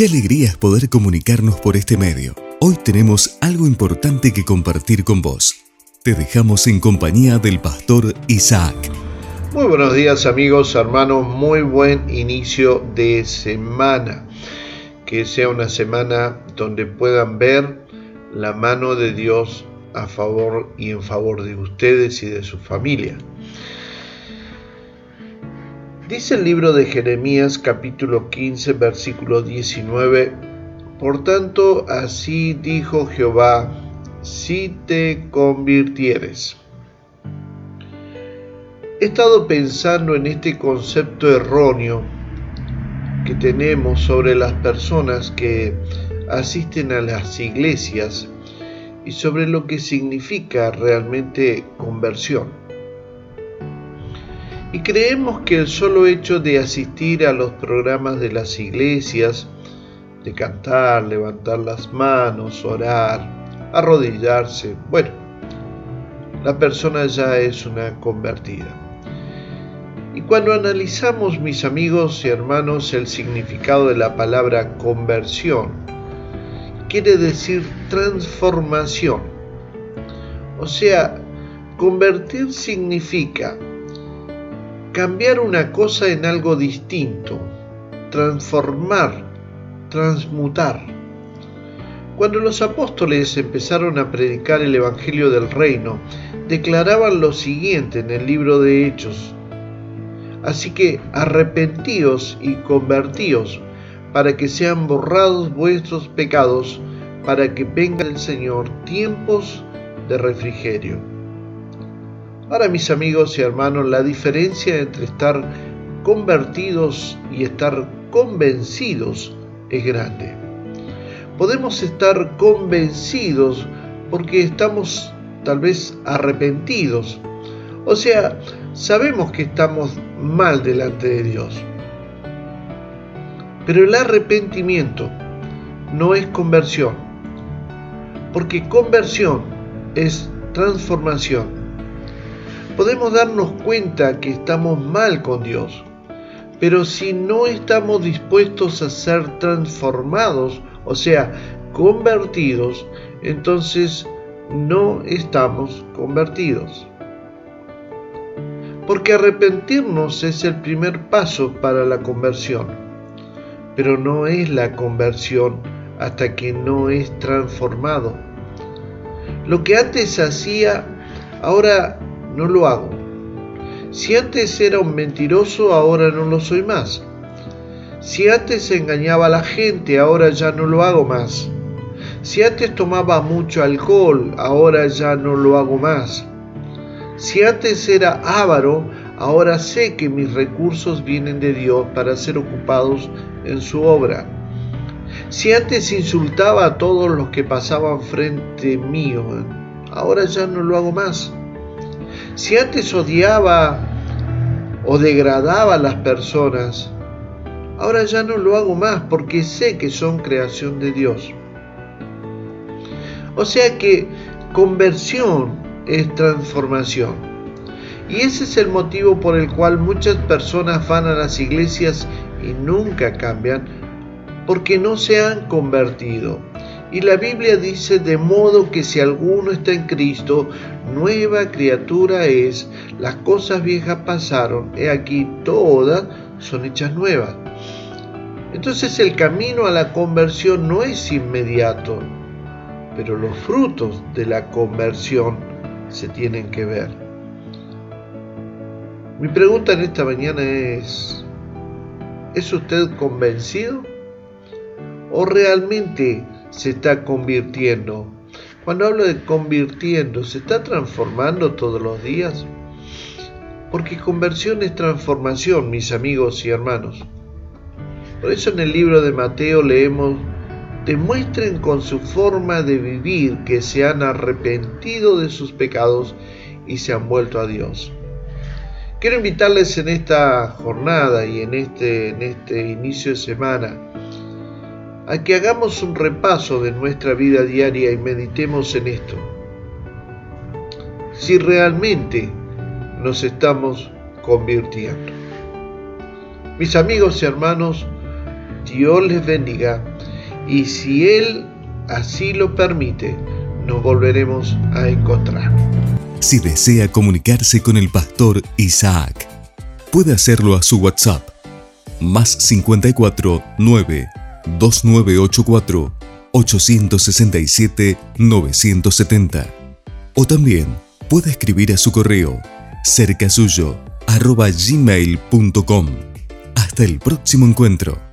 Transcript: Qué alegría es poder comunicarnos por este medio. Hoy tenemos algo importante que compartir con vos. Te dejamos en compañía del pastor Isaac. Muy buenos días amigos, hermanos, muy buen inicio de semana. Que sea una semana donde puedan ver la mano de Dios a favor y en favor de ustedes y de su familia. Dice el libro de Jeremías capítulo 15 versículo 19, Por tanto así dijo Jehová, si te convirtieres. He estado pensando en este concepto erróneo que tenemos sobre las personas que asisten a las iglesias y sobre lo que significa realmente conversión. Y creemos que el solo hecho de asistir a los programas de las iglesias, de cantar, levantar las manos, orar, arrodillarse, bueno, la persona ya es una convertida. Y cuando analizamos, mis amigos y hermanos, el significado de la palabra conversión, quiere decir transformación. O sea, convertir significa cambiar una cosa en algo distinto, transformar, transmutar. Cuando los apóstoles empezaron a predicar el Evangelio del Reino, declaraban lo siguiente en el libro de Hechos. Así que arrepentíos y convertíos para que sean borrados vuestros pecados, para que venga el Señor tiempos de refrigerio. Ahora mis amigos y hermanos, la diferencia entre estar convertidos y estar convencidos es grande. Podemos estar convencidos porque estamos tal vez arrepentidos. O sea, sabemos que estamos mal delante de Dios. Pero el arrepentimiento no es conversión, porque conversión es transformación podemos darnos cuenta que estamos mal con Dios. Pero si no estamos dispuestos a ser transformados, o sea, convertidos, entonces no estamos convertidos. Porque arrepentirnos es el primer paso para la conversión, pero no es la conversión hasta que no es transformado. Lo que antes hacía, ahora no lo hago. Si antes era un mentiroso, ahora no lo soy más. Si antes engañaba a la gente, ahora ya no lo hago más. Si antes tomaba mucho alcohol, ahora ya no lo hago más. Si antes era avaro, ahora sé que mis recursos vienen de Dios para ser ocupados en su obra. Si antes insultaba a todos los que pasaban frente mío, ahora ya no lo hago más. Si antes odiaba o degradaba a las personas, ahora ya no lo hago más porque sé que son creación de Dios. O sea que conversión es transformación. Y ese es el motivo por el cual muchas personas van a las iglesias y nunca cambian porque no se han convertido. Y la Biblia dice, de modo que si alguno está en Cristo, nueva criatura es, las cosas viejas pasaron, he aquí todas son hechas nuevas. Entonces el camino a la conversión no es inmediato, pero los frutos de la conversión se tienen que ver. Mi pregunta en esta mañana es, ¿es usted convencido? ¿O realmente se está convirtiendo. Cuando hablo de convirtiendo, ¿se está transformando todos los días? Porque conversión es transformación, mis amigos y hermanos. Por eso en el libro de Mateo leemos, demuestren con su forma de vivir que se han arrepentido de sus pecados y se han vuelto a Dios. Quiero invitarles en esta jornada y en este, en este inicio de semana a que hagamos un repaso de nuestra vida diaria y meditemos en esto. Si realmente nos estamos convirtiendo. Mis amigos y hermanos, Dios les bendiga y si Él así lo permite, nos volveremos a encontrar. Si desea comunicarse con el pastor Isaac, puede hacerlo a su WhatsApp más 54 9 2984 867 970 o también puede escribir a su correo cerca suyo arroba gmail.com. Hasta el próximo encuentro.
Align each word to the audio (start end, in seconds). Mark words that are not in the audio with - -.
Qué 0.00 0.06
alegría 0.06 0.46
es 0.46 0.56
poder 0.56 0.88
comunicarnos 0.88 1.60
por 1.60 1.76
este 1.76 1.98
medio. 1.98 2.34
Hoy 2.58 2.74
tenemos 2.82 3.36
algo 3.42 3.66
importante 3.66 4.32
que 4.32 4.46
compartir 4.46 5.04
con 5.04 5.20
vos. 5.20 5.56
Te 6.02 6.14
dejamos 6.14 6.66
en 6.68 6.80
compañía 6.80 7.38
del 7.38 7.60
pastor 7.60 8.14
Isaac. 8.26 8.74
Muy 9.52 9.66
buenos 9.66 9.92
días 9.92 10.24
amigos, 10.24 10.74
hermanos, 10.74 11.28
muy 11.28 11.60
buen 11.60 12.08
inicio 12.08 12.82
de 12.94 13.26
semana. 13.26 14.26
Que 15.04 15.26
sea 15.26 15.50
una 15.50 15.68
semana 15.68 16.38
donde 16.56 16.86
puedan 16.86 17.38
ver 17.38 17.84
la 18.32 18.54
mano 18.54 18.94
de 18.94 19.12
Dios 19.12 19.66
a 19.92 20.06
favor 20.06 20.72
y 20.78 20.92
en 20.92 21.02
favor 21.02 21.42
de 21.42 21.56
ustedes 21.56 22.22
y 22.22 22.30
de 22.30 22.42
su 22.42 22.56
familia. 22.56 23.18
Dice 26.10 26.34
el 26.34 26.42
libro 26.42 26.72
de 26.72 26.86
Jeremías 26.86 27.56
capítulo 27.56 28.30
15 28.30 28.72
versículo 28.72 29.42
19, 29.42 30.32
Por 30.98 31.22
tanto 31.22 31.86
así 31.88 32.52
dijo 32.54 33.06
Jehová, 33.06 33.72
si 34.20 34.76
te 34.88 35.28
convirtieres. 35.30 36.56
He 39.00 39.04
estado 39.04 39.46
pensando 39.46 40.16
en 40.16 40.26
este 40.26 40.58
concepto 40.58 41.30
erróneo 41.30 42.02
que 43.24 43.36
tenemos 43.36 44.00
sobre 44.00 44.34
las 44.34 44.54
personas 44.54 45.30
que 45.30 45.72
asisten 46.28 46.90
a 46.90 47.02
las 47.02 47.38
iglesias 47.38 48.28
y 49.04 49.12
sobre 49.12 49.46
lo 49.46 49.68
que 49.68 49.78
significa 49.78 50.72
realmente 50.72 51.62
conversión. 51.76 52.59
Y 54.72 54.80
creemos 54.82 55.40
que 55.40 55.56
el 55.56 55.66
solo 55.66 56.06
hecho 56.06 56.38
de 56.38 56.58
asistir 56.58 57.26
a 57.26 57.32
los 57.32 57.50
programas 57.54 58.20
de 58.20 58.30
las 58.30 58.60
iglesias, 58.60 59.48
de 60.22 60.32
cantar, 60.32 61.02
levantar 61.04 61.58
las 61.58 61.92
manos, 61.92 62.64
orar, 62.64 63.20
arrodillarse, 63.72 64.76
bueno, 64.88 65.10
la 66.44 66.56
persona 66.56 67.06
ya 67.06 67.36
es 67.38 67.66
una 67.66 67.98
convertida. 67.98 68.72
Y 70.14 70.22
cuando 70.22 70.52
analizamos, 70.52 71.40
mis 71.40 71.64
amigos 71.64 72.24
y 72.24 72.28
hermanos, 72.28 72.94
el 72.94 73.08
significado 73.08 73.88
de 73.88 73.96
la 73.96 74.14
palabra 74.14 74.76
conversión, 74.78 75.72
quiere 76.88 77.16
decir 77.16 77.64
transformación. 77.88 79.20
O 80.60 80.66
sea, 80.66 81.16
convertir 81.76 82.52
significa 82.52 83.56
cambiar 84.92 85.38
una 85.38 85.70
cosa 85.70 86.08
en 86.08 86.24
algo 86.24 86.56
distinto, 86.56 87.38
transformar, 88.10 89.24
transmutar. 89.88 90.84
Cuando 92.16 92.40
los 92.40 92.60
apóstoles 92.60 93.36
empezaron 93.36 93.98
a 93.98 94.10
predicar 94.10 94.60
el 94.62 94.74
Evangelio 94.74 95.30
del 95.30 95.48
Reino, 95.48 96.00
declaraban 96.48 97.20
lo 97.20 97.32
siguiente 97.32 98.00
en 98.00 98.10
el 98.10 98.26
libro 98.26 98.58
de 98.58 98.86
Hechos. 98.86 99.32
Así 100.42 100.70
que 100.70 101.00
arrepentíos 101.12 102.36
y 102.40 102.54
convertíos 102.56 103.60
para 104.12 104.36
que 104.36 104.48
sean 104.48 104.88
borrados 104.88 105.54
vuestros 105.54 106.08
pecados, 106.08 106.80
para 107.24 107.54
que 107.54 107.62
venga 107.62 108.04
el 108.04 108.18
Señor 108.18 108.68
tiempos 108.84 109.62
de 110.08 110.18
refrigerio. 110.18 111.19
Ahora 112.50 112.66
mis 112.66 112.90
amigos 112.90 113.38
y 113.38 113.42
hermanos, 113.42 113.88
la 113.88 114.02
diferencia 114.02 114.80
entre 114.80 115.04
estar 115.04 115.40
convertidos 116.02 117.16
y 117.30 117.44
estar 117.44 117.88
convencidos 118.10 119.36
es 119.68 119.84
grande. 119.84 120.34
Podemos 121.38 121.80
estar 121.84 122.36
convencidos 122.38 123.68
porque 124.10 124.42
estamos 124.42 125.12
tal 125.44 125.60
vez 125.60 125.96
arrepentidos. 126.04 127.20
O 127.84 127.94
sea, 127.94 128.36
sabemos 128.72 129.30
que 129.30 129.42
estamos 129.42 129.96
mal 130.20 130.64
delante 130.64 131.06
de 131.06 131.22
Dios. 131.22 131.62
Pero 133.64 133.84
el 133.84 133.94
arrepentimiento 133.94 135.08
no 135.94 136.16
es 136.16 136.26
conversión, 136.26 136.96
porque 138.32 138.68
conversión 138.68 139.42
es 139.94 140.28
transformación 140.52 141.59
podemos 142.76 143.12
darnos 143.12 143.52
cuenta 143.64 144.20
que 144.20 144.30
estamos 144.30 144.78
mal 144.78 145.22
con 145.22 145.42
Dios. 145.42 145.84
Pero 146.58 146.84
si 146.84 147.12
no 147.12 147.46
estamos 147.46 148.02
dispuestos 148.02 148.82
a 148.82 148.90
ser 148.90 149.38
transformados, 149.38 150.60
o 150.84 150.94
sea, 150.94 151.32
convertidos, 151.72 152.86
entonces 153.22 154.06
no 154.50 155.02
estamos 155.06 155.84
convertidos. 155.94 156.86
Porque 158.86 159.14
arrepentirnos 159.14 160.22
es 160.24 160.44
el 160.44 160.60
primer 160.60 161.00
paso 161.08 161.52
para 161.60 161.84
la 161.84 162.02
conversión, 162.02 162.66
pero 163.76 163.96
no 163.96 164.26
es 164.26 164.50
la 164.50 164.74
conversión 164.76 165.60
hasta 165.98 166.34
que 166.34 166.52
no 166.52 166.90
es 166.90 167.16
transformado. 167.20 168.14
Lo 169.46 169.62
que 169.62 169.76
antes 169.76 170.18
hacía, 170.18 170.84
ahora 171.42 171.98
no 172.36 172.46
lo 172.46 172.66
hago. 172.66 172.90
Si 173.90 174.14
antes 174.14 174.60
era 174.60 174.78
un 174.78 174.94
mentiroso, 174.94 175.72
ahora 175.72 176.10
no 176.10 176.24
lo 176.24 176.40
soy 176.40 176.62
más. 176.62 177.02
Si 178.00 178.28
antes 178.28 178.70
engañaba 178.70 179.26
a 179.26 179.30
la 179.30 179.42
gente, 179.42 179.98
ahora 179.98 180.30
ya 180.30 180.52
no 180.52 180.64
lo 180.66 180.82
hago 180.82 181.04
más. 181.04 181.50
Si 182.22 182.42
antes 182.42 182.74
tomaba 182.74 183.20
mucho 183.20 183.62
alcohol, 183.62 184.34
ahora 184.38 184.86
ya 184.86 185.16
no 185.16 185.34
lo 185.34 185.58
hago 185.58 185.76
más. 185.76 186.24
Si 187.16 187.42
antes 187.42 187.88
era 187.88 188.20
avaro, 188.24 188.84
ahora 189.18 189.58
sé 189.58 189.96
que 189.96 190.08
mis 190.08 190.32
recursos 190.32 191.04
vienen 191.04 191.40
de 191.40 191.52
Dios 191.52 191.86
para 191.94 192.16
ser 192.16 192.38
ocupados 192.38 193.10
en 193.44 193.60
su 193.60 193.82
obra. 193.82 194.26
Si 195.28 195.52
antes 195.52 195.92
insultaba 195.92 196.64
a 196.64 196.78
todos 196.78 197.10
los 197.10 197.28
que 197.28 197.44
pasaban 197.44 198.00
frente 198.00 198.78
mío, 198.78 199.24
ahora 199.90 200.24
ya 200.24 200.46
no 200.46 200.62
lo 200.62 200.76
hago 200.76 200.92
más. 200.92 201.32
Si 202.34 202.56
antes 202.56 202.92
odiaba 202.94 203.78
o 204.84 204.98
degradaba 204.98 205.74
a 205.74 205.78
las 205.78 205.94
personas, 205.96 206.90
ahora 207.78 208.04
ya 208.04 208.22
no 208.22 208.36
lo 208.36 208.56
hago 208.56 208.74
más 208.74 209.02
porque 209.08 209.42
sé 209.42 209.78
que 209.78 209.90
son 209.90 210.18
creación 210.18 210.80
de 210.80 210.92
Dios. 210.92 211.34
O 213.36 213.44
sea 213.44 213.78
que 213.78 214.06
conversión 214.52 215.58
es 215.86 216.14
transformación. 216.14 217.14
Y 218.08 218.16
ese 218.22 218.44
es 218.44 218.56
el 218.56 218.68
motivo 218.68 219.20
por 219.20 219.36
el 219.36 219.48
cual 219.52 219.78
muchas 219.78 220.16
personas 220.16 220.86
van 220.88 221.06
a 221.06 221.14
las 221.14 221.38
iglesias 221.38 222.08
y 222.42 222.52
nunca 222.52 223.12
cambian 223.12 223.64
porque 224.46 224.78
no 224.78 224.96
se 224.96 225.24
han 225.24 225.46
convertido. 225.46 226.40
Y 226.92 227.00
la 227.02 227.16
Biblia 227.16 227.56
dice, 227.56 228.00
de 228.00 228.16
modo 228.16 228.70
que 228.70 228.82
si 228.82 228.98
alguno 228.98 229.52
está 229.52 229.72
en 229.72 229.86
Cristo, 229.86 230.48
nueva 230.92 231.50
criatura 231.50 232.26
es, 232.26 232.68
las 232.98 233.14
cosas 233.16 233.62
viejas 233.62 233.98
pasaron, 234.04 234.72
he 234.76 234.90
aquí 234.90 235.28
todas 235.44 236.04
son 236.38 236.64
hechas 236.64 236.92
nuevas. 236.94 237.36
Entonces 238.52 238.98
el 238.98 239.14
camino 239.14 239.66
a 239.66 239.70
la 239.70 239.92
conversión 239.92 240.66
no 240.66 240.82
es 240.82 241.12
inmediato, 241.12 242.00
pero 242.96 243.16
los 243.16 243.36
frutos 243.38 244.02
de 244.14 244.26
la 244.26 244.50
conversión 244.50 245.36
se 245.88 246.08
tienen 246.08 246.50
que 246.50 246.64
ver. 246.64 246.90
Mi 249.20 249.28
pregunta 249.28 249.74
en 249.74 249.80
esta 249.82 250.04
mañana 250.04 250.42
es, 250.42 251.24
¿es 252.34 252.52
usted 252.52 252.90
convencido? 252.96 253.82
¿O 255.12 255.24
realmente 255.24 256.24
se 256.50 256.70
está 256.70 257.04
convirtiendo. 257.04 258.06
Cuando 258.64 258.86
hablo 258.86 259.04
de 259.04 259.24
convirtiendo, 259.24 260.22
¿se 260.22 260.38
está 260.38 260.62
transformando 260.62 261.52
todos 261.52 261.80
los 261.80 262.02
días? 262.02 262.46
Porque 263.70 263.96
conversión 263.96 264.62
es 264.62 264.74
transformación, 264.74 265.70
mis 265.70 265.92
amigos 265.92 266.44
y 266.44 266.50
hermanos. 266.50 267.04
Por 268.20 268.32
eso 268.32 268.50
en 268.50 268.60
el 268.60 268.72
libro 268.72 269.00
de 269.00 269.12
Mateo 269.12 269.62
leemos, 269.62 270.18
demuestren 270.84 271.58
con 271.58 271.80
su 271.80 271.98
forma 272.00 272.62
de 272.62 272.78
vivir 272.78 273.38
que 273.44 273.62
se 273.62 273.86
han 273.86 274.02
arrepentido 274.02 275.18
de 275.18 275.30
sus 275.30 275.52
pecados 275.52 276.14
y 276.66 276.78
se 276.78 276.92
han 276.92 277.08
vuelto 277.08 277.40
a 277.40 277.46
Dios. 277.46 277.92
Quiero 279.00 279.16
invitarles 279.16 279.78
en 279.78 279.88
esta 279.88 280.48
jornada 280.48 281.24
y 281.24 281.40
en 281.40 281.54
este, 281.54 282.10
en 282.10 282.20
este 282.20 282.68
inicio 282.68 283.12
de 283.12 283.16
semana 283.16 283.78
a 285.10 285.24
que 285.24 285.34
hagamos 285.34 285.82
un 285.82 285.96
repaso 285.96 286.62
de 286.62 286.70
nuestra 286.70 287.14
vida 287.14 287.42
diaria 287.42 287.90
y 287.90 287.96
meditemos 287.96 288.76
en 288.76 288.86
esto. 288.86 289.16
Si 291.18 291.36
realmente 291.36 292.30
nos 293.02 293.24
estamos 293.24 293.90
convirtiendo. 294.22 295.12
Mis 296.60 296.76
amigos 296.76 297.20
y 297.22 297.26
hermanos, 297.26 297.88
Dios 298.72 299.02
les 299.02 299.26
bendiga 299.26 299.82
y 300.46 300.64
si 300.66 301.08
Él 301.08 301.44
así 301.88 302.32
lo 302.32 302.54
permite, 302.54 303.16
nos 303.66 303.82
volveremos 303.82 304.56
a 304.74 304.88
encontrar. 304.88 305.50
Si 306.20 306.38
desea 306.38 306.86
comunicarse 306.86 307.60
con 307.60 307.76
el 307.76 307.88
pastor 307.88 308.42
Isaac, 308.56 309.26
puede 309.90 310.12
hacerlo 310.12 310.54
a 310.54 310.62
su 310.62 310.78
WhatsApp 310.78 311.28
más 312.00 312.28
54 312.28 313.42
9 313.58 314.19
2984 314.58 315.92
867 316.32 317.98
970 318.18 319.46
o 320.14 320.24
también 320.24 320.66
puede 321.08 321.30
escribir 321.30 321.72
a 321.72 321.76
su 321.76 321.92
correo 321.92 322.40
cerca 322.84 323.28
suyo 323.28 323.76
arroba 324.06 324.48
gmail.com. 324.50 325.86
Hasta 326.54 326.84
el 326.84 326.98
próximo 326.98 327.46
encuentro. 327.46 328.09